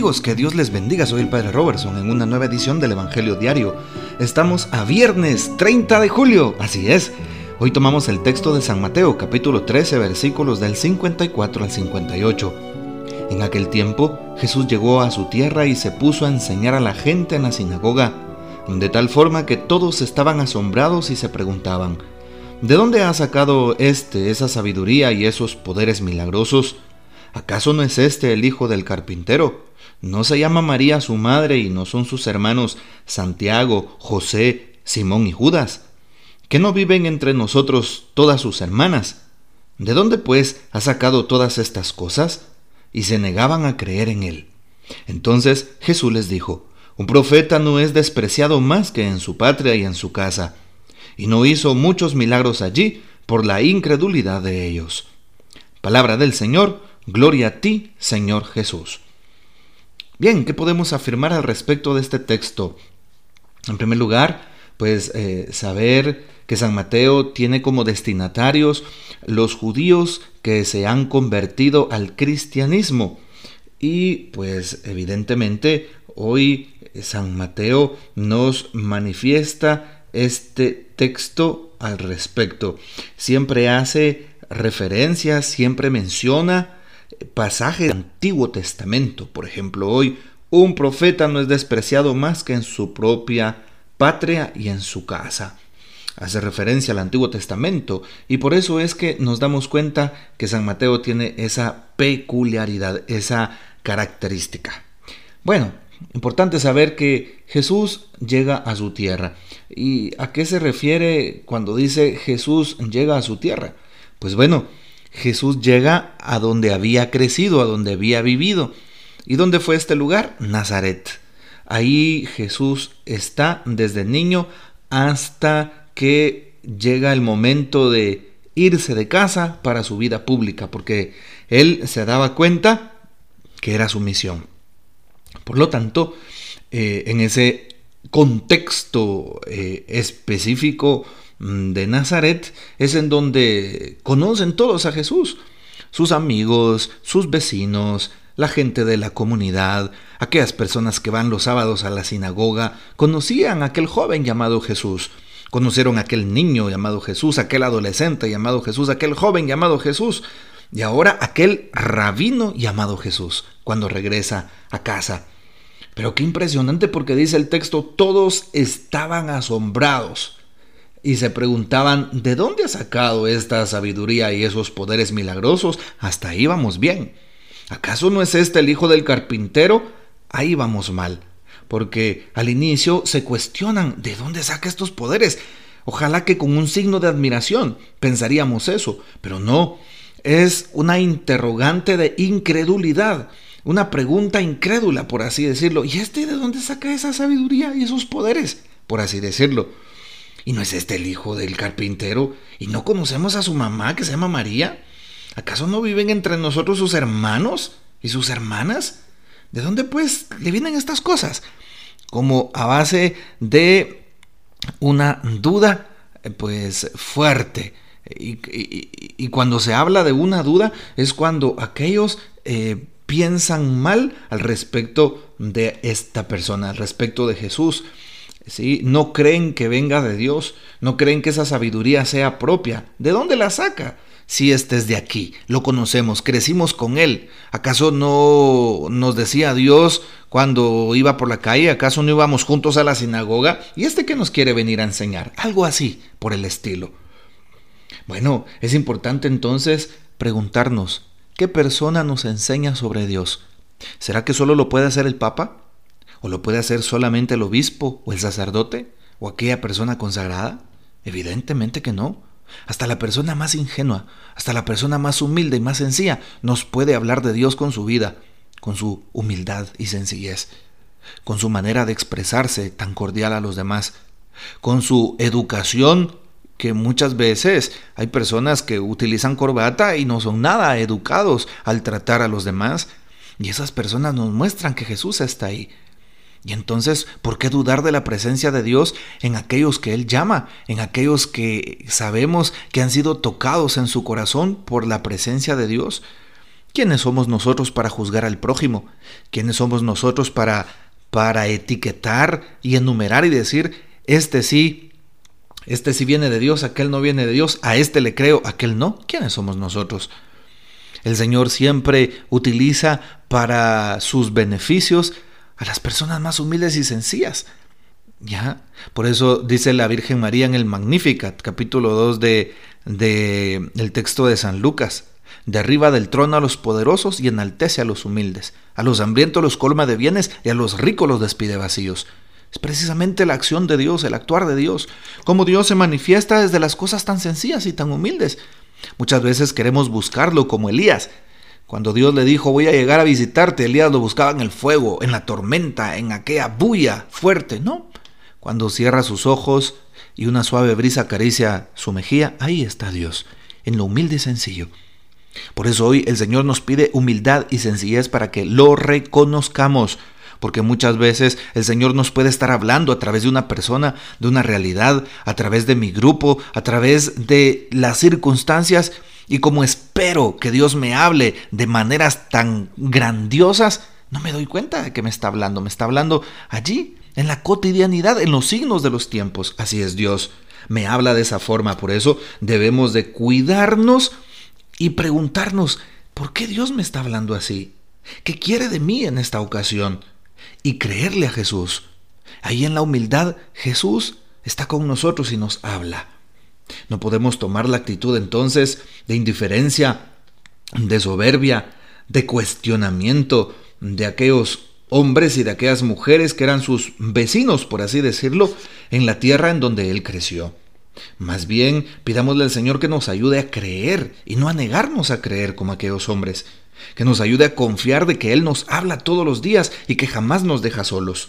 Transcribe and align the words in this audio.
amigos, 0.00 0.22
que 0.22 0.34
Dios 0.34 0.54
les 0.54 0.72
bendiga. 0.72 1.04
Soy 1.04 1.20
el 1.20 1.28
Padre 1.28 1.52
Robertson 1.52 1.98
en 1.98 2.10
una 2.10 2.24
nueva 2.24 2.46
edición 2.46 2.80
del 2.80 2.92
Evangelio 2.92 3.34
Diario. 3.34 3.74
Estamos 4.18 4.66
a 4.72 4.84
viernes 4.84 5.54
30 5.58 6.00
de 6.00 6.08
julio, 6.08 6.54
así 6.58 6.90
es. 6.90 7.12
Hoy 7.58 7.70
tomamos 7.70 8.08
el 8.08 8.22
texto 8.22 8.54
de 8.54 8.62
San 8.62 8.80
Mateo, 8.80 9.18
capítulo 9.18 9.64
13, 9.64 9.98
versículos 9.98 10.58
del 10.58 10.74
54 10.74 11.64
al 11.64 11.70
58. 11.70 12.54
En 13.28 13.42
aquel 13.42 13.68
tiempo, 13.68 14.18
Jesús 14.38 14.66
llegó 14.68 15.02
a 15.02 15.10
su 15.10 15.26
tierra 15.26 15.66
y 15.66 15.76
se 15.76 15.90
puso 15.90 16.24
a 16.24 16.30
enseñar 16.30 16.72
a 16.72 16.80
la 16.80 16.94
gente 16.94 17.36
en 17.36 17.42
la 17.42 17.52
sinagoga, 17.52 18.14
de 18.68 18.88
tal 18.88 19.10
forma 19.10 19.44
que 19.44 19.58
todos 19.58 20.00
estaban 20.00 20.40
asombrados 20.40 21.10
y 21.10 21.16
se 21.16 21.28
preguntaban, 21.28 21.98
¿de 22.62 22.74
dónde 22.74 23.02
ha 23.02 23.12
sacado 23.12 23.76
éste 23.78 24.30
esa 24.30 24.48
sabiduría 24.48 25.12
y 25.12 25.26
esos 25.26 25.56
poderes 25.56 26.00
milagrosos? 26.00 26.76
¿Acaso 27.34 27.74
no 27.74 27.82
es 27.82 27.98
este 27.98 28.32
el 28.32 28.46
hijo 28.46 28.66
del 28.66 28.84
carpintero? 28.84 29.69
¿No 30.02 30.24
se 30.24 30.38
llama 30.38 30.62
María 30.62 31.00
su 31.00 31.16
madre 31.16 31.58
y 31.58 31.68
no 31.68 31.84
son 31.84 32.04
sus 32.04 32.26
hermanos 32.26 32.78
Santiago, 33.04 33.96
José, 33.98 34.78
Simón 34.84 35.26
y 35.26 35.32
Judas? 35.32 35.82
¿Que 36.48 36.58
no 36.58 36.72
viven 36.72 37.06
entre 37.06 37.34
nosotros 37.34 38.06
todas 38.14 38.40
sus 38.40 38.60
hermanas? 38.60 39.22
¿De 39.78 39.92
dónde 39.92 40.18
pues 40.18 40.62
ha 40.72 40.80
sacado 40.80 41.26
todas 41.26 41.58
estas 41.58 41.92
cosas? 41.92 42.46
Y 42.92 43.04
se 43.04 43.18
negaban 43.18 43.66
a 43.66 43.76
creer 43.76 44.08
en 44.08 44.22
él. 44.22 44.46
Entonces 45.06 45.70
Jesús 45.80 46.12
les 46.12 46.28
dijo, 46.28 46.66
un 46.96 47.06
profeta 47.06 47.58
no 47.58 47.78
es 47.78 47.94
despreciado 47.94 48.60
más 48.60 48.90
que 48.90 49.06
en 49.06 49.20
su 49.20 49.36
patria 49.36 49.74
y 49.74 49.84
en 49.84 49.94
su 49.94 50.12
casa. 50.12 50.56
Y 51.16 51.26
no 51.26 51.46
hizo 51.46 51.74
muchos 51.74 52.14
milagros 52.14 52.62
allí 52.62 53.02
por 53.26 53.46
la 53.46 53.62
incredulidad 53.62 54.42
de 54.42 54.66
ellos. 54.66 55.08
Palabra 55.80 56.16
del 56.16 56.32
Señor, 56.32 56.82
Gloria 57.06 57.46
a 57.48 57.60
ti, 57.60 57.92
Señor 57.98 58.44
Jesús. 58.44 59.00
Bien, 60.20 60.44
¿qué 60.44 60.52
podemos 60.52 60.92
afirmar 60.92 61.32
al 61.32 61.42
respecto 61.44 61.94
de 61.94 62.02
este 62.02 62.18
texto? 62.18 62.76
En 63.68 63.78
primer 63.78 63.96
lugar, 63.96 64.50
pues 64.76 65.10
eh, 65.14 65.48
saber 65.50 66.26
que 66.46 66.58
San 66.58 66.74
Mateo 66.74 67.28
tiene 67.28 67.62
como 67.62 67.84
destinatarios 67.84 68.84
los 69.24 69.54
judíos 69.54 70.20
que 70.42 70.66
se 70.66 70.86
han 70.86 71.06
convertido 71.06 71.88
al 71.90 72.16
cristianismo. 72.16 73.18
Y 73.78 74.24
pues 74.34 74.82
evidentemente 74.84 75.88
hoy 76.14 76.74
San 77.00 77.34
Mateo 77.34 77.96
nos 78.14 78.68
manifiesta 78.74 80.04
este 80.12 80.72
texto 80.96 81.74
al 81.78 81.96
respecto. 81.96 82.78
Siempre 83.16 83.70
hace 83.70 84.26
referencia, 84.50 85.40
siempre 85.40 85.88
menciona 85.88 86.79
pasaje 87.34 87.84
del 87.84 87.92
Antiguo 87.92 88.50
Testamento. 88.50 89.26
Por 89.26 89.46
ejemplo, 89.46 89.88
hoy 89.88 90.18
un 90.50 90.74
profeta 90.74 91.28
no 91.28 91.40
es 91.40 91.48
despreciado 91.48 92.14
más 92.14 92.44
que 92.44 92.54
en 92.54 92.62
su 92.62 92.92
propia 92.92 93.62
patria 93.96 94.52
y 94.54 94.68
en 94.68 94.80
su 94.80 95.06
casa. 95.06 95.58
Hace 96.16 96.40
referencia 96.40 96.92
al 96.92 96.98
Antiguo 96.98 97.30
Testamento 97.30 98.02
y 98.28 98.38
por 98.38 98.52
eso 98.52 98.80
es 98.80 98.94
que 98.94 99.16
nos 99.20 99.38
damos 99.38 99.68
cuenta 99.68 100.12
que 100.36 100.48
San 100.48 100.64
Mateo 100.64 101.00
tiene 101.00 101.34
esa 101.38 101.86
peculiaridad, 101.96 103.02
esa 103.08 103.58
característica. 103.82 104.84
Bueno, 105.44 105.72
importante 106.14 106.60
saber 106.60 106.96
que 106.96 107.44
Jesús 107.46 108.06
llega 108.24 108.56
a 108.56 108.76
su 108.76 108.90
tierra. 108.90 109.36
¿Y 109.68 110.12
a 110.18 110.32
qué 110.32 110.44
se 110.44 110.58
refiere 110.58 111.42
cuando 111.46 111.76
dice 111.76 112.16
Jesús 112.16 112.76
llega 112.78 113.16
a 113.16 113.22
su 113.22 113.36
tierra? 113.36 113.74
Pues 114.18 114.34
bueno, 114.34 114.66
Jesús 115.10 115.60
llega 115.60 116.14
a 116.18 116.38
donde 116.38 116.72
había 116.72 117.10
crecido, 117.10 117.60
a 117.60 117.64
donde 117.64 117.92
había 117.92 118.22
vivido. 118.22 118.72
¿Y 119.26 119.36
dónde 119.36 119.60
fue 119.60 119.76
este 119.76 119.96
lugar? 119.96 120.36
Nazaret. 120.38 121.20
Ahí 121.66 122.26
Jesús 122.34 122.92
está 123.06 123.62
desde 123.64 124.04
niño 124.04 124.48
hasta 124.88 125.86
que 125.94 126.54
llega 126.62 127.12
el 127.12 127.20
momento 127.20 127.90
de 127.90 128.30
irse 128.54 128.94
de 128.94 129.08
casa 129.08 129.60
para 129.62 129.84
su 129.84 129.96
vida 129.96 130.26
pública, 130.26 130.70
porque 130.70 131.14
él 131.48 131.82
se 131.86 132.04
daba 132.04 132.34
cuenta 132.34 132.94
que 133.60 133.74
era 133.74 133.88
su 133.88 134.00
misión. 134.00 134.46
Por 135.44 135.58
lo 135.58 135.68
tanto, 135.68 136.16
eh, 136.70 137.04
en 137.06 137.20
ese 137.20 137.68
contexto 138.10 139.40
eh, 139.46 139.84
específico 139.88 141.04
de 141.40 141.86
Nazaret 141.86 142.52
es 142.78 142.94
en 142.94 143.08
donde 143.08 143.98
conocen 144.02 144.54
todos 144.54 144.84
a 144.84 144.92
Jesús, 144.92 145.38
sus 145.90 146.12
amigos, 146.12 146.90
sus 147.02 147.30
vecinos, 147.30 148.12
la 148.36 148.46
gente 148.46 148.84
de 148.84 148.98
la 148.98 149.10
comunidad, 149.10 149.90
aquellas 150.18 150.52
personas 150.52 151.00
que 151.00 151.10
van 151.10 151.30
los 151.30 151.44
sábados 151.44 151.84
a 151.84 151.90
la 151.90 152.04
sinagoga, 152.04 152.78
conocían 152.96 153.62
a 153.62 153.66
aquel 153.66 153.86
joven 153.86 154.24
llamado 154.24 154.60
Jesús, 154.60 155.10
conocieron 155.50 155.96
a 155.96 156.02
aquel 156.02 156.32
niño 156.32 156.68
llamado 156.68 157.00
Jesús, 157.00 157.38
aquel 157.38 157.62
adolescente 157.62 158.30
llamado 158.30 158.60
Jesús, 158.60 158.90
aquel 158.90 159.14
joven 159.14 159.46
llamado 159.46 159.78
Jesús, 159.78 160.22
y 160.72 160.82
ahora 160.82 161.18
aquel 161.20 161.70
rabino 161.72 162.54
llamado 162.54 162.98
Jesús, 162.98 163.44
cuando 163.64 163.88
regresa 163.88 164.50
a 164.70 164.82
casa. 164.82 165.26
Pero 165.94 166.14
qué 166.14 166.22
impresionante 166.22 166.86
porque 166.86 167.16
dice 167.16 167.36
el 167.36 167.48
texto, 167.48 167.82
todos 167.82 168.48
estaban 168.52 169.30
asombrados 169.30 170.39
y 171.02 171.16
se 171.16 171.30
preguntaban 171.30 172.10
¿de 172.12 172.34
dónde 172.36 172.64
ha 172.64 172.68
sacado 172.68 173.26
esta 173.26 173.64
sabiduría 173.66 174.32
y 174.32 174.44
esos 174.44 174.70
poderes 174.70 175.12
milagrosos? 175.12 175.78
Hasta 175.98 176.30
ahí 176.30 176.46
vamos 176.46 176.78
bien. 176.78 177.12
¿Acaso 177.68 178.10
no 178.10 178.22
es 178.22 178.34
este 178.34 178.58
el 178.58 178.68
hijo 178.68 178.88
del 178.88 179.04
carpintero? 179.04 179.90
Ahí 180.28 180.54
vamos 180.54 180.92
mal, 180.92 181.20
porque 181.68 182.28
al 182.34 182.48
inicio 182.48 183.02
se 183.06 183.24
cuestionan 183.24 184.02
¿de 184.02 184.16
dónde 184.16 184.42
saca 184.42 184.68
estos 184.68 184.90
poderes? 184.90 185.38
Ojalá 185.84 186.24
que 186.24 186.36
con 186.36 186.56
un 186.56 186.68
signo 186.68 187.00
de 187.00 187.08
admiración 187.08 187.78
pensaríamos 187.98 188.68
eso, 188.68 189.02
pero 189.20 189.40
no, 189.40 189.78
es 190.24 190.68
una 190.72 190.98
interrogante 190.98 191.96
de 191.96 192.14
incredulidad, 192.18 193.28
una 193.64 193.90
pregunta 193.90 194.40
incrédula, 194.40 195.08
por 195.08 195.22
así 195.22 195.44
decirlo. 195.44 195.84
¿Y 195.84 195.98
este 195.98 196.26
de 196.26 196.32
dónde 196.32 196.60
saca 196.60 196.92
esa 196.92 197.12
sabiduría 197.12 197.74
y 197.74 197.82
esos 197.82 198.04
poderes? 198.04 198.62
Por 198.86 199.00
así 199.00 199.20
decirlo. 199.20 199.68
¿Y 200.50 200.52
no 200.52 200.62
es 200.62 200.72
este 200.72 200.96
el 200.96 201.06
hijo 201.06 201.36
del 201.36 201.56
carpintero? 201.56 202.34
¿Y 202.58 202.66
no 202.66 202.84
conocemos 202.84 203.36
a 203.36 203.42
su 203.42 203.54
mamá 203.54 203.94
que 203.94 204.04
se 204.04 204.10
llama 204.10 204.26
María? 204.26 204.82
¿Acaso 205.36 205.68
no 205.68 205.80
viven 205.80 206.10
entre 206.10 206.36
nosotros 206.38 206.76
sus 206.76 206.94
hermanos 206.94 207.76
y 208.02 208.08
sus 208.08 208.30
hermanas? 208.30 209.02
¿De 209.52 209.60
dónde 209.60 209.84
pues 209.84 210.26
le 210.40 210.50
vienen 210.50 210.74
estas 210.74 211.00
cosas? 211.00 211.44
Como 212.10 212.50
a 212.52 212.66
base 212.66 213.14
de 213.38 214.08
una 214.80 215.20
duda 215.22 215.88
pues 216.36 216.90
fuerte. 216.96 217.72
Y, 218.12 219.28
cuando 219.28 219.60
se 219.60 219.72
habla 219.72 220.02
de 220.02 220.10
una 220.10 220.42
duda 220.42 220.72
es 220.96 221.14
cuando 221.14 221.54
aquellos 221.60 222.18
eh, 222.44 222.88
piensan 223.06 223.80
mal 223.80 224.16
al 224.30 224.40
respecto 224.40 225.32
de 225.38 225.78
esta 225.84 226.26
persona, 226.26 226.70
al 226.70 226.76
respecto 226.76 227.28
de 227.28 227.36
Jesús. 227.36 227.84
No 228.82 229.12
creen 229.12 229.54
que 229.54 229.68
venga 229.68 230.02
de 230.02 230.16
Dios, 230.16 230.54
no 230.80 230.96
creen 230.96 231.22
que 231.22 231.30
esa 231.30 231.44
sabiduría 231.44 232.04
sea 232.04 232.38
propia. 232.38 232.86
¿De 232.98 233.10
dónde 233.10 233.36
la 233.36 233.50
saca? 233.50 233.96
Si 234.26 234.52
este 234.52 234.76
es 234.76 234.86
de 234.86 234.94
aquí, 234.94 235.34
lo 235.48 235.64
conocemos, 235.64 236.22
crecimos 236.22 236.72
con 236.72 236.98
él. 236.98 237.30
¿Acaso 237.50 237.90
no 237.90 238.86
nos 238.88 239.16
decía 239.16 239.54
Dios 239.54 240.02
cuando 240.28 240.94
iba 240.94 241.16
por 241.16 241.28
la 241.28 241.38
calle? 241.38 241.68
¿Acaso 241.68 242.04
no 242.04 242.12
íbamos 242.12 242.44
juntos 242.44 242.76
a 242.76 242.84
la 242.84 242.94
sinagoga? 242.94 243.60
¿Y 243.74 243.86
este 243.86 244.06
qué 244.06 244.14
nos 244.14 244.30
quiere 244.30 244.52
venir 244.52 244.80
a 244.80 244.84
enseñar? 244.84 245.32
Algo 245.36 245.64
así, 245.64 246.00
por 246.20 246.32
el 246.32 246.44
estilo. 246.44 246.92
Bueno, 248.06 248.44
es 248.60 248.72
importante 248.74 249.26
entonces 249.26 249.90
preguntarnos, 250.16 251.06
¿qué 251.34 251.48
persona 251.48 252.04
nos 252.04 252.24
enseña 252.24 252.76
sobre 252.76 253.08
Dios? 253.08 253.42
¿Será 253.98 254.24
que 254.24 254.34
solo 254.34 254.54
lo 254.54 254.68
puede 254.68 254.86
hacer 254.86 255.06
el 255.06 255.16
Papa? 255.16 255.59
¿O 256.20 256.28
lo 256.28 256.42
puede 256.42 256.58
hacer 256.58 256.82
solamente 256.82 257.34
el 257.34 257.42
obispo 257.42 258.02
o 258.04 258.12
el 258.12 258.20
sacerdote 258.20 258.94
o 259.18 259.28
aquella 259.28 259.60
persona 259.60 259.98
consagrada? 259.98 260.60
Evidentemente 261.04 261.82
que 261.82 261.92
no. 261.92 262.22
Hasta 262.66 262.86
la 262.86 262.98
persona 262.98 263.34
más 263.34 263.54
ingenua, 263.54 264.06
hasta 264.34 264.52
la 264.52 264.64
persona 264.64 264.98
más 264.98 265.22
humilde 265.22 265.56
y 265.56 265.60
más 265.60 265.78
sencilla 265.78 266.20
nos 266.42 266.64
puede 266.64 266.96
hablar 266.96 267.22
de 267.22 267.32
Dios 267.32 267.54
con 267.54 267.70
su 267.70 267.84
vida, 267.84 268.16
con 268.60 268.74
su 268.74 269.04
humildad 269.12 269.68
y 269.78 269.86
sencillez, 269.86 270.48
con 271.22 271.38
su 271.38 271.48
manera 271.48 271.86
de 271.86 271.92
expresarse 271.92 272.70
tan 272.70 272.92
cordial 272.94 273.32
a 273.34 273.40
los 273.40 273.54
demás, 273.54 273.94
con 274.60 274.82
su 274.82 275.14
educación 275.20 276.16
que 276.56 276.72
muchas 276.74 277.16
veces 277.16 277.72
hay 277.94 278.08
personas 278.08 278.62
que 278.62 278.80
utilizan 278.80 279.36
corbata 279.36 279.96
y 279.96 280.04
no 280.04 280.20
son 280.20 280.42
nada 280.42 280.76
educados 280.78 281.48
al 281.64 281.82
tratar 281.82 282.20
a 282.20 282.28
los 282.28 282.44
demás. 282.44 282.88
Y 283.38 283.48
esas 283.48 283.72
personas 283.72 284.12
nos 284.12 284.30
muestran 284.30 284.74
que 284.74 284.84
Jesús 284.84 285.22
está 285.22 285.46
ahí, 285.46 285.70
y 286.42 286.54
entonces, 286.54 287.06
¿por 287.20 287.38
qué 287.38 287.50
dudar 287.50 287.82
de 287.82 287.92
la 287.92 288.02
presencia 288.02 288.50
de 288.50 288.62
Dios 288.62 288.94
en 289.20 289.36
aquellos 289.36 289.78
que 289.78 289.92
Él 289.92 290.06
llama, 290.06 290.48
en 290.68 290.80
aquellos 290.80 291.26
que 291.26 291.84
sabemos 291.88 292.54
que 292.72 292.80
han 292.80 292.90
sido 292.90 293.18
tocados 293.18 293.76
en 293.76 293.86
su 293.86 294.04
corazón 294.04 294.56
por 294.56 294.86
la 294.86 295.02
presencia 295.02 295.54
de 295.54 295.66
Dios? 295.66 296.02
¿Quiénes 296.72 297.02
somos 297.02 297.28
nosotros 297.28 297.70
para 297.70 297.90
juzgar 297.90 298.24
al 298.24 298.38
prójimo? 298.38 298.86
¿Quiénes 299.30 299.56
somos 299.56 299.82
nosotros 299.82 300.30
para, 300.30 300.66
para 301.10 301.46
etiquetar 301.46 302.58
y 302.62 302.76
enumerar 302.76 303.26
y 303.26 303.28
decir, 303.30 303.82
este 304.06 304.42
sí, 304.42 304.92
este 305.66 305.92
sí 305.92 306.06
viene 306.06 306.30
de 306.30 306.38
Dios, 306.38 306.64
aquel 306.64 306.90
no 306.90 307.02
viene 307.02 307.26
de 307.26 307.32
Dios, 307.32 307.58
a 307.60 307.76
este 307.76 308.00
le 308.00 308.14
creo, 308.14 308.40
aquel 308.46 308.78
no? 308.78 308.98
¿Quiénes 309.06 309.34
somos 309.34 309.58
nosotros? 309.58 310.08
El 311.04 311.16
Señor 311.16 311.50
siempre 311.50 312.22
utiliza 312.30 313.00
para 313.28 314.00
sus 314.00 314.32
beneficios 314.32 315.12
a 315.60 315.66
las 315.66 315.78
personas 315.78 316.20
más 316.20 316.40
humildes 316.40 316.74
y 316.76 316.84
sencillas. 316.84 317.46
¿Ya? 318.18 318.62
Por 318.94 319.06
eso 319.06 319.36
dice 319.36 319.72
la 319.74 319.88
Virgen 319.88 320.18
María 320.18 320.46
en 320.46 320.54
el 320.54 320.64
Magnificat, 320.64 321.40
capítulo 321.42 321.90
2 321.90 322.18
de, 322.18 322.54
de, 322.86 323.70
del 323.74 323.92
texto 323.92 324.26
de 324.26 324.38
San 324.38 324.60
Lucas. 324.60 325.04
Derriba 325.44 325.90
del 325.90 326.08
trono 326.08 326.36
a 326.36 326.40
los 326.40 326.56
poderosos 326.56 327.20
y 327.20 327.28
enaltece 327.28 327.82
a 327.82 327.84
los 327.84 328.06
humildes. 328.06 328.54
A 328.74 328.82
los 328.82 329.00
hambrientos 329.00 329.42
los 329.42 329.58
colma 329.58 329.84
de 329.84 329.96
bienes 329.96 330.30
y 330.44 330.48
a 330.48 330.54
los 330.54 330.78
ricos 330.78 331.08
los 331.08 331.20
despide 331.20 331.58
vacíos. 331.58 332.06
Es 332.50 332.58
precisamente 332.58 333.26
la 333.26 333.34
acción 333.34 333.66
de 333.66 333.76
Dios, 333.76 334.02
el 334.04 334.14
actuar 334.14 334.46
de 334.46 334.56
Dios, 334.56 334.88
como 335.24 335.44
Dios 335.44 335.66
se 335.66 335.74
manifiesta 335.74 336.40
desde 336.40 336.58
las 336.58 336.74
cosas 336.74 337.04
tan 337.04 337.20
sencillas 337.20 337.66
y 337.66 337.74
tan 337.74 337.92
humildes. 337.92 338.38
Muchas 338.96 339.22
veces 339.22 339.52
queremos 339.52 339.90
buscarlo 339.90 340.48
como 340.48 340.70
Elías. 340.70 341.10
Cuando 341.70 341.92
Dios 341.92 342.12
le 342.14 342.24
dijo 342.24 342.50
voy 342.50 342.66
a 342.66 342.72
llegar 342.72 342.98
a 342.98 343.04
visitarte, 343.04 343.66
Elías 343.66 343.92
lo 343.92 344.00
buscaba 344.00 344.32
en 344.32 344.40
el 344.40 344.50
fuego, 344.50 345.00
en 345.04 345.12
la 345.12 345.24
tormenta, 345.24 345.98
en 345.98 346.10
aquella 346.10 346.48
bulla 346.48 347.06
fuerte. 347.10 347.60
No, 347.60 347.86
cuando 348.40 348.70
cierra 348.70 349.04
sus 349.04 349.24
ojos 349.24 349.76
y 350.16 350.26
una 350.26 350.42
suave 350.42 350.74
brisa 350.74 351.02
acaricia 351.02 351.68
su 351.74 351.92
mejilla, 351.92 352.34
ahí 352.40 352.62
está 352.62 352.90
Dios, 352.90 353.24
en 353.64 353.76
lo 353.76 353.84
humilde 353.84 354.16
y 354.16 354.18
sencillo. 354.18 354.66
Por 355.54 355.68
eso 355.68 355.86
hoy 355.86 356.02
el 356.08 356.16
Señor 356.16 356.44
nos 356.44 356.60
pide 356.60 356.90
humildad 356.92 357.46
y 357.50 357.58
sencillez 357.58 358.08
para 358.08 358.32
que 358.32 358.44
lo 358.44 358.74
reconozcamos, 358.74 360.00
porque 360.40 360.62
muchas 360.62 360.96
veces 360.96 361.38
el 361.54 361.64
Señor 361.64 361.94
nos 361.94 362.10
puede 362.10 362.28
estar 362.28 362.50
hablando 362.50 362.92
a 362.92 362.98
través 362.98 363.22
de 363.22 363.28
una 363.28 363.46
persona, 363.46 363.94
de 364.18 364.28
una 364.28 364.42
realidad, 364.42 365.04
a 365.24 365.34
través 365.34 365.66
de 365.66 365.76
mi 365.76 365.92
grupo, 365.92 366.38
a 366.54 366.62
través 366.62 367.26
de 367.26 367.68
las 367.70 367.98
circunstancias, 367.98 368.92
y 369.28 369.38
como 369.38 369.62
espero 369.62 370.36
que 370.38 370.50
Dios 370.50 370.74
me 370.74 370.94
hable 370.94 371.36
de 371.52 371.66
maneras 371.68 372.28
tan 372.30 372.70
grandiosas, 372.76 373.82
no 374.10 374.18
me 374.18 374.32
doy 374.32 374.46
cuenta 374.46 374.82
de 374.82 374.92
que 374.92 375.02
me 375.02 375.10
está 375.10 375.28
hablando, 375.28 375.60
me 375.60 375.68
está 375.68 375.84
hablando 375.84 376.22
allí, 376.48 376.96
en 377.14 377.28
la 377.28 377.42
cotidianidad, 377.42 378.20
en 378.20 378.30
los 378.30 378.46
signos 378.46 378.82
de 378.82 378.90
los 378.90 379.10
tiempos. 379.10 379.54
Así 379.58 379.82
es 379.82 379.94
Dios, 379.94 380.30
me 380.68 380.86
habla 380.86 381.14
de 381.14 381.22
esa 381.22 381.38
forma, 381.38 381.76
por 381.76 381.90
eso 381.90 382.18
debemos 382.40 382.92
de 382.92 383.10
cuidarnos 383.12 384.12
y 384.78 384.90
preguntarnos, 384.90 385.78
¿por 386.14 386.32
qué 386.32 386.46
Dios 386.46 386.72
me 386.72 386.82
está 386.82 387.00
hablando 387.00 387.34
así? 387.34 387.74
¿Qué 388.24 388.38
quiere 388.38 388.68
de 388.68 388.80
mí 388.80 389.04
en 389.04 389.18
esta 389.18 389.40
ocasión? 389.40 390.04
Y 390.62 390.78
creerle 390.78 391.26
a 391.26 391.30
Jesús. 391.30 391.84
Ahí 392.42 392.64
en 392.64 392.74
la 392.74 392.82
humildad 392.82 393.36
Jesús 393.54 394.18
está 394.44 394.66
con 394.66 394.86
nosotros 394.86 395.32
y 395.32 395.36
nos 395.36 395.60
habla. 395.62 396.08
No 396.88 397.00
podemos 397.00 397.38
tomar 397.38 397.68
la 397.68 397.78
actitud 397.78 398.16
entonces 398.16 398.82
de 399.08 399.16
indiferencia, 399.16 400.12
de 400.72 401.00
soberbia, 401.00 401.76
de 402.08 402.26
cuestionamiento 402.26 403.54
de 403.80 404.06
aquellos 404.06 404.66
hombres 404.88 405.36
y 405.36 405.42
de 405.42 405.52
aquellas 405.52 405.82
mujeres 405.82 406.34
que 406.34 406.44
eran 406.44 406.62
sus 406.62 406.92
vecinos, 406.98 407.64
por 407.64 407.82
así 407.82 408.00
decirlo, 408.00 408.52
en 408.90 409.06
la 409.06 409.20
tierra 409.20 409.50
en 409.50 409.60
donde 409.60 409.90
él 409.90 410.02
creció. 410.02 410.54
Más 411.18 411.46
bien, 411.46 411.86
pidámosle 412.04 412.44
al 412.44 412.50
Señor 412.50 412.80
que 412.80 412.88
nos 412.88 413.08
ayude 413.08 413.38
a 413.38 413.50
creer 413.50 414.14
y 414.24 414.36
no 414.36 414.48
a 414.48 414.52
negarnos 414.52 415.10
a 415.10 415.20
creer 415.20 415.54
como 415.54 415.72
aquellos 415.72 416.08
hombres, 416.08 416.46
que 416.94 417.04
nos 417.04 417.20
ayude 417.20 417.44
a 417.44 417.54
confiar 417.54 418.06
de 418.06 418.18
que 418.18 418.32
Él 418.32 418.44
nos 418.44 418.66
habla 418.68 418.98
todos 418.98 419.24
los 419.24 419.42
días 419.42 419.72
y 419.86 419.96
que 419.96 420.06
jamás 420.06 420.44
nos 420.44 420.62
deja 420.62 420.84
solos. 420.84 421.28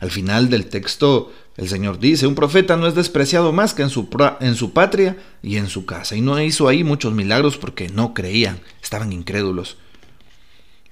Al 0.00 0.10
final 0.10 0.48
del 0.48 0.66
texto, 0.66 1.32
el 1.56 1.68
Señor 1.68 1.98
dice, 1.98 2.26
un 2.26 2.36
profeta 2.36 2.76
no 2.76 2.86
es 2.86 2.94
despreciado 2.94 3.52
más 3.52 3.74
que 3.74 3.82
en 3.82 3.90
su, 3.90 4.08
en 4.40 4.54
su 4.54 4.72
patria 4.72 5.16
y 5.42 5.56
en 5.56 5.68
su 5.68 5.86
casa. 5.86 6.14
Y 6.14 6.20
no 6.20 6.40
hizo 6.40 6.68
ahí 6.68 6.84
muchos 6.84 7.12
milagros 7.14 7.58
porque 7.58 7.88
no 7.88 8.14
creían, 8.14 8.60
estaban 8.80 9.12
incrédulos. 9.12 9.76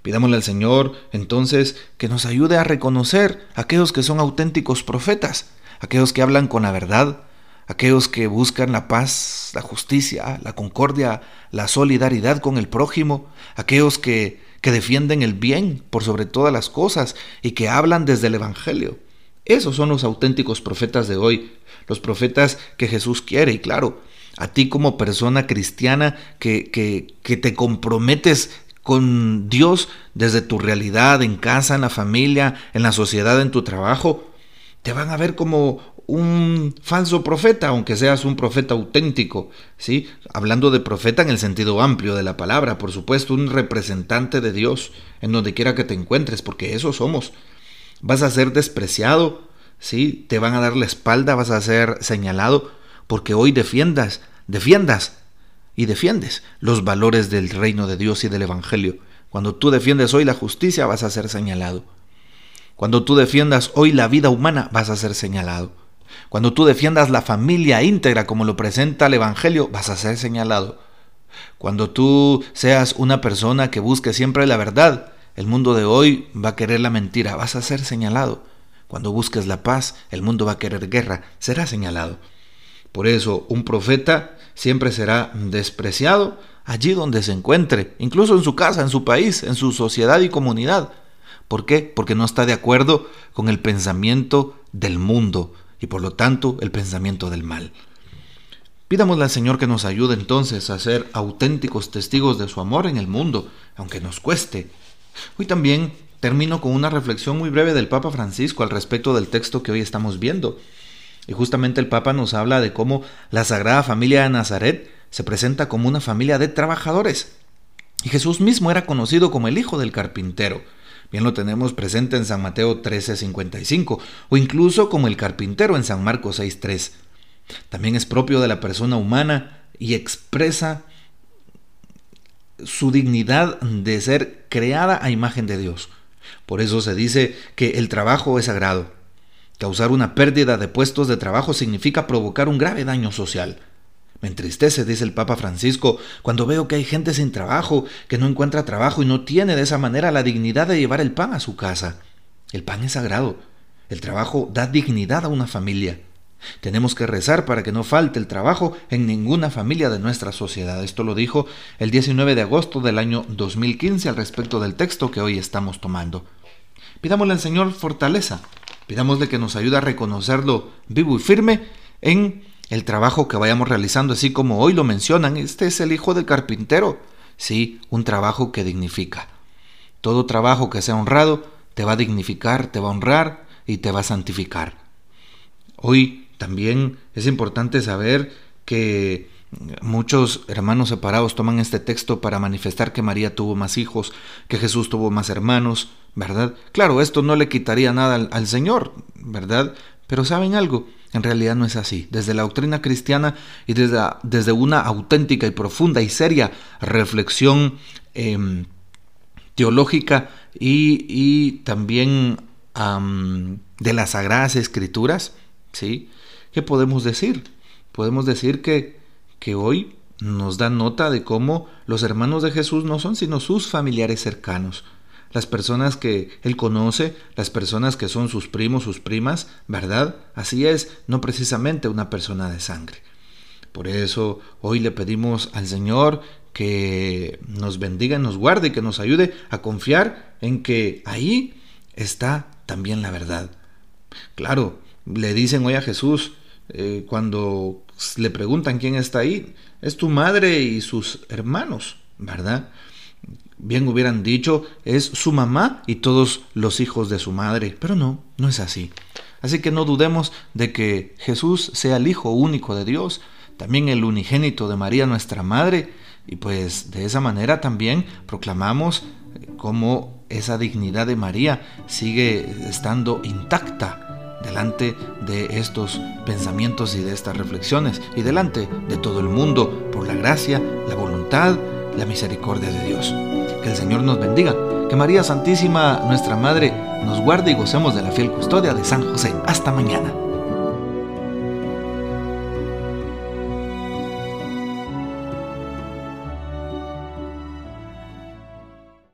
Pidámosle 0.03 0.37
al 0.37 0.43
Señor 0.43 0.93
entonces 1.13 1.77
que 1.99 2.09
nos 2.09 2.27
ayude 2.27 2.57
a 2.57 2.65
reconocer 2.65 3.47
a 3.55 3.63
aquellos 3.63 3.93
que 3.93 4.03
son 4.03 4.19
auténticos 4.19 4.83
profetas, 4.83 5.51
aquellos 5.81 6.13
que 6.13 6.23
hablan 6.23 6.49
con 6.49 6.63
la 6.63 6.73
verdad, 6.73 7.21
aquellos 7.67 8.09
que 8.09 8.27
buscan 8.27 8.73
la 8.73 8.89
paz, 8.89 9.51
la 9.55 9.63
justicia, 9.63 10.41
la 10.43 10.55
concordia, 10.55 11.23
la 11.51 11.69
solidaridad 11.69 12.41
con 12.41 12.59
el 12.59 12.69
prójimo, 12.69 13.27
aquellos 13.57 13.99
que, 13.99 14.41
que 14.61 14.73
defienden 14.73 15.23
el 15.23 15.35
bien 15.35 15.83
por 15.91 16.05
sobre 16.05 16.27
todas 16.27 16.53
las 16.53 16.71
cosas 16.71 17.17
y 17.43 17.53
que 17.53 17.69
hablan 17.69 18.05
desde 18.05 18.29
el 18.29 18.37
Evangelio. 18.37 18.99
Esos 19.45 19.77
son 19.77 19.89
los 19.89 20.05
auténticos 20.05 20.61
profetas 20.61 21.09
de 21.09 21.17
hoy, 21.17 21.53
los 21.87 22.01
profetas 22.01 22.59
que 22.77 22.89
Jesús 22.89 23.23
quiere 23.23 23.53
y 23.53 23.59
claro, 23.59 24.01
a 24.37 24.49
ti 24.49 24.69
como 24.69 24.99
persona 24.99 25.47
cristiana 25.47 26.17
que, 26.39 26.71
que, 26.71 27.15
que 27.23 27.37
te 27.37 27.55
comprometes 27.55 28.51
con 28.83 29.49
Dios 29.49 29.89
desde 30.15 30.43
tu 30.43 30.59
realidad, 30.59 31.23
en 31.23 31.37
casa, 31.37 31.75
en 31.75 31.81
la 31.81 31.91
familia, 31.91 32.55
en 32.73 32.83
la 32.83 32.93
sociedad, 32.93 33.41
en 33.41 33.51
tu 33.51 33.63
trabajo, 33.63 34.31
te 34.83 34.93
van 34.93 35.11
a 35.11 35.17
ver 35.17 35.35
como 35.35 35.81
un 36.07 36.75
falso 36.83 37.25
profeta, 37.25 37.69
aunque 37.69 37.97
seas 37.97 38.25
un 38.25 38.37
profeta 38.37 38.75
auténtico, 38.75 39.51
¿sí? 39.77 40.09
Hablando 40.33 40.71
de 40.71 40.81
profeta 40.81 41.23
en 41.23 41.31
el 41.31 41.39
sentido 41.39 41.83
amplio 41.83 42.15
de 42.15 42.23
la 42.23 42.37
palabra, 42.37 42.79
por 42.79 42.93
supuesto, 42.93 43.35
un 43.35 43.51
representante 43.51 44.41
de 44.41 44.53
Dios 44.53 44.93
en 45.21 45.33
donde 45.33 45.55
quiera 45.55 45.75
que 45.75 45.85
te 45.85 45.95
encuentres, 45.95 46.43
porque 46.43 46.75
eso 46.75 46.93
somos. 46.93 47.33
Vas 48.01 48.23
a 48.23 48.31
ser 48.31 48.53
despreciado, 48.53 49.49
¿sí? 49.81 50.27
Te 50.29 50.39
van 50.39 50.55
a 50.55 50.61
dar 50.61 50.77
la 50.77 50.87
espalda, 50.87 51.35
vas 51.35 51.51
a 51.51 51.61
ser 51.61 51.99
señalado, 52.01 52.71
porque 53.09 53.35
hoy 53.35 53.51
defiendas, 53.51 54.21
defiendas 54.47 55.19
y 55.75 55.87
defiendes 55.87 56.45
los 56.61 56.85
valores 56.85 57.31
del 57.31 57.51
reino 57.51 57.89
de 57.89 57.97
Dios 57.97 58.23
y 58.23 58.29
del 58.29 58.43
Evangelio. 58.43 58.99
Cuando 59.29 59.57
tú 59.57 59.71
defiendes 59.71 60.15
hoy 60.15 60.25
la 60.25 60.35
justicia, 60.35 60.87
vas 60.87 61.03
a 61.03 61.11
ser 61.11 61.29
señalado. 61.29 61.85
Cuando 62.77 63.05
tú 63.05 63.17
defiendas 63.17 63.73
hoy 63.75 63.91
la 63.91 64.07
vida 64.07 64.29
humana, 64.29 64.69
vas 64.73 64.89
a 64.89 64.97
ser 64.97 65.15
señalado. 65.15 65.86
Cuando 66.29 66.53
tú 66.53 66.65
defiendas 66.65 67.11
la 67.11 67.23
familia 67.23 67.83
íntegra 67.83 68.27
como 68.27 68.45
lo 68.45 68.57
presenta 68.57 69.07
el 69.07 69.15
Evangelio, 69.15 69.69
vas 69.69 69.89
a 69.89 69.97
ser 69.97 70.17
señalado. 70.17 70.79
Cuando 71.59 71.91
tú 71.91 72.45
seas 72.53 72.95
una 72.97 73.21
persona 73.21 73.71
que 73.71 73.81
busque 73.81 74.13
siempre 74.13 74.47
la 74.47 74.57
verdad, 74.57 75.13
el 75.35 75.47
mundo 75.47 75.75
de 75.75 75.85
hoy 75.85 76.29
va 76.35 76.51
a 76.51 76.57
querer 76.57 76.81
la 76.81 76.91
mentira, 76.91 77.37
vas 77.37 77.57
a 77.57 77.63
ser 77.63 77.81
señalado. 77.81 78.43
Cuando 78.89 79.13
busques 79.13 79.47
la 79.47 79.63
paz, 79.63 79.97
el 80.11 80.23
mundo 80.23 80.47
va 80.47 80.53
a 80.53 80.59
querer 80.59 80.89
guerra, 80.89 81.23
será 81.39 81.67
señalado. 81.67 82.19
Por 82.93 83.07
eso, 83.07 83.47
un 83.49 83.65
profeta 83.65 84.37
siempre 84.55 84.93
será 84.93 85.31
despreciado 85.35 86.39
allí 86.65 86.95
donde 86.95 87.23
se 87.23 87.33
encuentre, 87.33 87.95
incluso 87.99 88.35
en 88.37 88.43
su 88.43 88.57
casa, 88.57 88.83
en 88.83 88.89
su 88.89 89.05
país, 89.05 89.43
en 89.43 89.55
su 89.55 89.73
sociedad 89.73 90.21
y 90.21 90.29
comunidad. 90.29 90.93
¿Por 91.49 91.67
qué? 91.67 91.81
Porque 91.81 92.15
no 92.15 92.25
está 92.25 92.47
de 92.47 92.53
acuerdo 92.53 93.09
con 93.33 93.49
el 93.49 93.61
pensamiento 93.61 94.57
del 94.73 94.99
mundo, 94.99 95.53
y 95.81 95.87
por 95.87 96.01
lo 96.01 96.13
tanto 96.13 96.57
el 96.61 96.71
pensamiento 96.71 97.31
del 97.31 97.43
mal. 97.43 97.73
Pidámosle 98.89 99.25
al 99.25 99.31
Señor 99.31 99.59
que 99.59 99.67
nos 99.67 99.85
ayude 99.85 100.15
entonces 100.15 100.71
a 100.71 100.79
ser 100.79 101.09
auténticos 101.13 101.91
testigos 101.91 102.39
de 102.39 102.49
su 102.49 102.61
amor 102.61 102.87
en 102.87 102.99
el 102.99 103.09
mundo, 103.09 103.51
aunque 103.75 104.01
nos 104.01 104.21
cueste. 104.21 104.71
Hoy 105.39 105.47
también 105.47 105.93
termino 106.21 106.61
con 106.61 106.73
una 106.73 106.89
reflexión 106.89 107.37
muy 107.37 107.51
breve 107.51 107.75
del 107.75 107.89
Papa 107.89 108.11
Francisco 108.11 108.63
al 108.63 108.71
respecto 108.71 109.15
del 109.15 109.27
texto 109.27 109.63
que 109.63 109.73
hoy 109.73 109.81
estamos 109.81 110.21
viendo. 110.21 110.59
Y 111.27 111.33
justamente 111.33 111.81
el 111.81 111.89
Papa 111.89 112.13
nos 112.13 112.35
habla 112.35 112.61
de 112.61 112.73
cómo 112.73 113.03
la 113.31 113.45
Sagrada 113.45 113.83
Familia 113.83 114.23
de 114.23 114.31
Nazaret 114.31 114.91
se 115.11 115.25
presenta 115.25 115.69
como 115.69 115.89
una 115.89 116.01
familia 116.01 116.39
de 116.39 116.49
trabajadores. 116.49 117.33
Y 118.05 118.09
Jesús 118.09 118.41
mismo 118.41 118.71
era 118.71 118.87
conocido 118.87 119.31
como 119.33 119.49
el 119.49 119.59
hijo 119.59 119.79
del 119.79 119.91
carpintero. 119.91 120.63
Bien 121.13 121.25
lo 121.25 121.35
tenemos 121.35 121.73
presente 121.73 122.17
en 122.17 122.25
San 122.25 122.43
Mateo 122.43 122.83
13:55 122.83 123.99
o 124.29 124.37
incluso 124.37 124.89
como 124.89 125.07
el 125.07 125.17
carpintero 125.17 125.77
en 125.77 125.85
San 125.85 126.03
Marcos 126.03 126.41
6:3. 126.41 126.93
También 127.69 127.95
es 127.95 128.07
propio 128.07 128.41
de 128.41 128.49
la 128.49 128.61
persona 128.61 128.97
humana 128.97 129.63
y 129.79 129.95
expresa 129.95 130.83
su 132.65 132.91
dignidad 132.91 133.61
de 133.61 134.01
ser 134.01 134.47
creada 134.49 134.99
a 135.03 135.11
imagen 135.11 135.47
de 135.47 135.59
Dios. 135.59 135.89
Por 136.47 136.61
eso 136.61 136.81
se 136.81 136.95
dice 136.95 137.37
que 137.55 137.73
el 137.73 137.89
trabajo 137.89 138.39
es 138.39 138.47
sagrado. 138.47 138.93
Causar 139.59 139.91
una 139.91 140.15
pérdida 140.15 140.59
de 140.59 140.69
puestos 140.69 141.09
de 141.09 141.17
trabajo 141.17 141.55
significa 141.55 142.07
provocar 142.07 142.49
un 142.49 142.59
grave 142.59 142.85
daño 142.85 143.13
social. 143.13 143.59
Me 144.21 144.29
entristece, 144.29 144.85
dice 144.85 145.05
el 145.05 145.13
Papa 145.13 145.37
Francisco, 145.37 145.99
cuando 146.23 146.47
veo 146.47 146.69
que 146.69 146.77
hay 146.77 146.85
gente 146.85 147.13
sin 147.15 147.33
trabajo, 147.33 147.85
que 148.09 148.19
no 148.19 148.27
encuentra 148.27 148.65
trabajo 148.65 149.03
y 149.03 149.07
no 149.07 149.25
tiene 149.25 149.57
de 149.57 149.63
esa 149.63 149.79
manera 149.79 150.11
la 150.11 150.23
dignidad 150.23 150.67
de 150.67 150.79
llevar 150.79 151.01
el 151.01 151.13
pan 151.13 151.35
a 151.35 151.41
su 151.41 151.57
casa. 151.57 152.01
El 152.53 152.63
pan 152.63 152.85
es 152.85 152.93
sagrado. 152.93 153.37
El 153.89 154.01
trabajo 154.01 154.51
da 154.53 154.67
dignidad 154.67 155.25
a 155.25 155.29
una 155.29 155.47
familia. 155.47 156.01
Tenemos 156.61 156.95
que 156.95 157.07
rezar 157.07 157.45
para 157.45 157.63
que 157.63 157.73
no 157.73 157.85
falte 157.85 158.19
el 158.19 158.27
trabajo 158.27 158.77
en 158.91 159.07
ninguna 159.07 159.51
familia 159.51 159.91
de 159.91 159.99
nuestra 159.99 160.33
sociedad. 160.33 160.83
Esto 160.83 161.05
lo 161.05 161.15
dijo 161.15 161.47
el 161.79 161.91
19 161.91 162.35
de 162.35 162.43
agosto 162.43 162.81
del 162.81 162.99
año 162.99 163.25
2015 163.29 164.09
al 164.09 164.17
respecto 164.17 164.61
del 164.61 164.75
texto 164.75 165.11
que 165.11 165.21
hoy 165.21 165.39
estamos 165.39 165.81
tomando. 165.81 166.25
Pidámosle 167.01 167.35
al 167.35 167.41
Señor 167.41 167.73
fortaleza, 167.73 168.43
pidámosle 168.87 169.29
que 169.29 169.39
nos 169.39 169.57
ayude 169.57 169.77
a 169.77 169.81
reconocerlo 169.81 170.71
vivo 170.89 171.17
y 171.17 171.19
firme 171.21 171.65
en 172.01 172.45
el 172.69 172.85
trabajo 172.85 173.29
que 173.29 173.37
vayamos 173.37 173.69
realizando, 173.69 174.15
así 174.15 174.33
como 174.33 174.61
hoy 174.61 174.73
lo 174.73 174.85
mencionan, 174.85 175.37
este 175.37 175.67
es 175.67 175.81
el 175.81 175.93
hijo 175.93 176.15
del 176.15 176.27
carpintero. 176.27 176.99
Sí, 177.37 177.81
un 177.91 178.05
trabajo 178.05 178.51
que 178.53 178.65
dignifica. 178.65 179.29
Todo 180.01 180.27
trabajo 180.27 180.71
que 180.71 180.83
sea 180.83 180.97
honrado 180.97 181.47
te 181.75 181.85
va 181.85 181.93
a 181.93 181.97
dignificar, 181.97 182.67
te 182.69 182.81
va 182.81 182.89
a 182.89 182.93
honrar 182.93 183.47
y 183.67 183.79
te 183.79 183.91
va 183.93 184.01
a 184.01 184.05
santificar. 184.05 184.79
Hoy 185.77 186.29
también 186.39 186.99
es 187.15 187.27
importante 187.27 187.83
saber 187.83 188.33
que 188.65 189.29
muchos 189.81 190.43
hermanos 190.49 190.89
separados 190.89 191.35
toman 191.35 191.59
este 191.59 191.81
texto 191.81 192.21
para 192.21 192.39
manifestar 192.39 192.93
que 192.93 193.03
María 193.03 193.35
tuvo 193.35 193.55
más 193.55 193.79
hijos, 193.79 194.13
que 194.49 194.59
Jesús 194.59 194.89
tuvo 194.89 195.11
más 195.11 195.31
hermanos, 195.31 195.91
¿verdad? 196.15 196.55
Claro, 196.73 197.01
esto 197.01 197.23
no 197.23 197.37
le 197.37 197.49
quitaría 197.49 197.93
nada 197.93 198.29
al, 198.31 198.47
Señor, 198.47 198.93
¿verdad? 199.15 199.75
Pero 200.07 200.25
¿saben 200.25 200.55
algo? 200.55 200.89
En 201.13 201.23
realidad 201.23 201.57
no 201.57 201.65
es 201.65 201.77
así. 201.77 202.09
Desde 202.11 202.35
la 202.35 202.43
doctrina 202.43 202.83
cristiana 202.83 203.35
y 203.67 203.75
desde, 203.75 203.99
desde 204.23 204.53
una 204.53 204.81
auténtica 204.81 205.47
y 205.47 205.51
profunda 205.51 206.03
y 206.03 206.09
seria 206.09 206.53
reflexión 206.81 207.79
em, 208.15 208.67
teológica 209.55 210.31
y, 210.59 211.63
también 211.65 212.39
de 213.81 213.93
las 213.95 214.11
sagradas 214.11 214.55
escrituras, 214.57 215.33
¿sí? 215.73 216.11
¿Qué 216.53 216.63
podemos 216.63 217.05
decir? 217.05 217.45
Podemos 217.93 218.27
decir 218.27 218.61
que, 218.61 219.01
que 219.39 219.55
hoy 219.55 219.97
nos 220.21 220.59
da 220.59 220.71
nota 220.71 221.11
de 221.11 221.25
cómo 221.25 221.69
los 221.87 222.03
hermanos 222.03 222.43
de 222.43 222.51
Jesús 222.51 222.85
no 222.85 222.99
son 222.99 223.17
sino 223.17 223.41
sus 223.41 223.69
familiares 223.69 224.21
cercanos, 224.21 224.85
las 225.37 225.45
personas 225.45 225.99
que 225.99 226.31
él 226.45 226.57
conoce, 226.57 227.15
las 227.35 227.51
personas 227.51 227.99
que 227.99 228.09
son 228.09 228.31
sus 228.31 228.49
primos, 228.49 228.85
sus 228.85 229.01
primas, 229.01 229.49
¿verdad? 229.69 230.17
Así 230.35 230.65
es, 230.65 230.97
no 231.09 231.21
precisamente 231.21 231.89
una 231.89 232.09
persona 232.09 232.49
de 232.49 232.59
sangre. 232.59 233.03
Por 233.71 233.87
eso 233.87 234.41
hoy 234.63 234.81
le 234.81 234.93
pedimos 234.93 235.51
al 235.53 235.67
Señor 235.67 236.23
que 236.55 237.39
nos 237.47 237.79
bendiga, 237.79 238.19
nos 238.19 238.39
guarde 238.39 238.69
y 238.69 238.71
que 238.71 238.81
nos 238.81 238.99
ayude 238.99 239.35
a 239.51 239.61
confiar 239.61 240.39
en 240.41 240.63
que 240.63 241.03
ahí 241.05 241.61
está 241.97 242.47
también 242.65 243.03
la 243.03 243.11
verdad. 243.11 243.51
Claro, 244.37 244.79
le 245.05 245.35
dicen 245.35 245.67
hoy 245.67 245.75
a 245.75 245.83
Jesús, 245.83 246.33
eh, 246.71 247.05
cuando 247.07 247.85
le 248.17 248.31
preguntan 248.31 248.79
quién 248.79 248.95
está 248.95 249.19
ahí, 249.19 249.55
es 249.83 249.99
tu 249.99 250.09
madre 250.09 250.63
y 250.63 250.81
sus 250.81 251.27
hermanos, 251.29 251.97
¿verdad? 252.17 252.71
Bien 253.67 253.89
hubieran 253.89 254.23
dicho, 254.23 254.63
es 254.85 255.07
su 255.07 255.33
mamá 255.33 255.83
y 255.89 255.97
todos 255.97 256.43
los 256.55 256.79
hijos 256.79 257.09
de 257.09 257.19
su 257.19 257.33
madre, 257.33 257.77
pero 257.77 257.97
no, 257.97 258.23
no 258.37 258.49
es 258.49 258.61
así. 258.61 258.93
Así 259.41 259.61
que 259.61 259.73
no 259.73 259.85
dudemos 259.85 260.33
de 260.55 260.73
que 260.73 261.17
Jesús 261.19 261.73
sea 261.75 261.97
el 261.97 262.07
Hijo 262.07 262.31
único 262.31 262.77
de 262.77 262.85
Dios, 262.85 263.23
también 263.57 263.89
el 263.89 264.05
unigénito 264.05 264.69
de 264.69 264.77
María 264.77 265.07
nuestra 265.07 265.43
Madre, 265.43 265.93
y 266.29 266.37
pues 266.37 266.93
de 266.93 267.07
esa 267.07 267.21
manera 267.21 267.61
también 267.61 268.07
proclamamos 268.27 269.03
cómo 269.57 270.23
esa 270.29 270.59
dignidad 270.59 271.09
de 271.09 271.17
María 271.17 271.67
sigue 271.89 272.49
estando 272.69 273.21
intacta 273.25 274.39
delante 274.45 274.95
de 275.27 275.59
estos 275.59 276.01
pensamientos 276.25 276.95
y 276.95 277.01
de 277.01 277.13
estas 277.13 277.37
reflexiones 277.37 278.01
y 278.15 278.23
delante 278.23 278.69
de 278.89 278.97
todo 278.97 279.19
el 279.19 279.29
mundo 279.29 279.91
por 279.91 280.07
la 280.07 280.15
gracia, 280.15 280.63
la 280.89 280.95
voluntad, 280.95 281.59
la 281.97 282.07
misericordia 282.07 282.71
de 282.71 282.87
Dios. 282.87 283.26
Que 283.67 283.73
el 283.73 283.79
Señor 283.79 284.05
nos 284.05 284.21
bendiga, 284.21 284.55
que 284.89 284.95
María 284.95 285.25
Santísima, 285.25 286.01
nuestra 286.07 286.37
Madre, 286.37 286.73
nos 287.05 287.21
guarde 287.21 287.51
y 287.51 287.55
gocemos 287.55 287.97
de 287.97 288.03
la 288.03 288.13
fiel 288.13 288.31
custodia 288.31 288.73
de 288.73 288.85
San 288.85 289.03
José. 289.03 289.35
Hasta 289.45 289.73
mañana. 289.73 290.26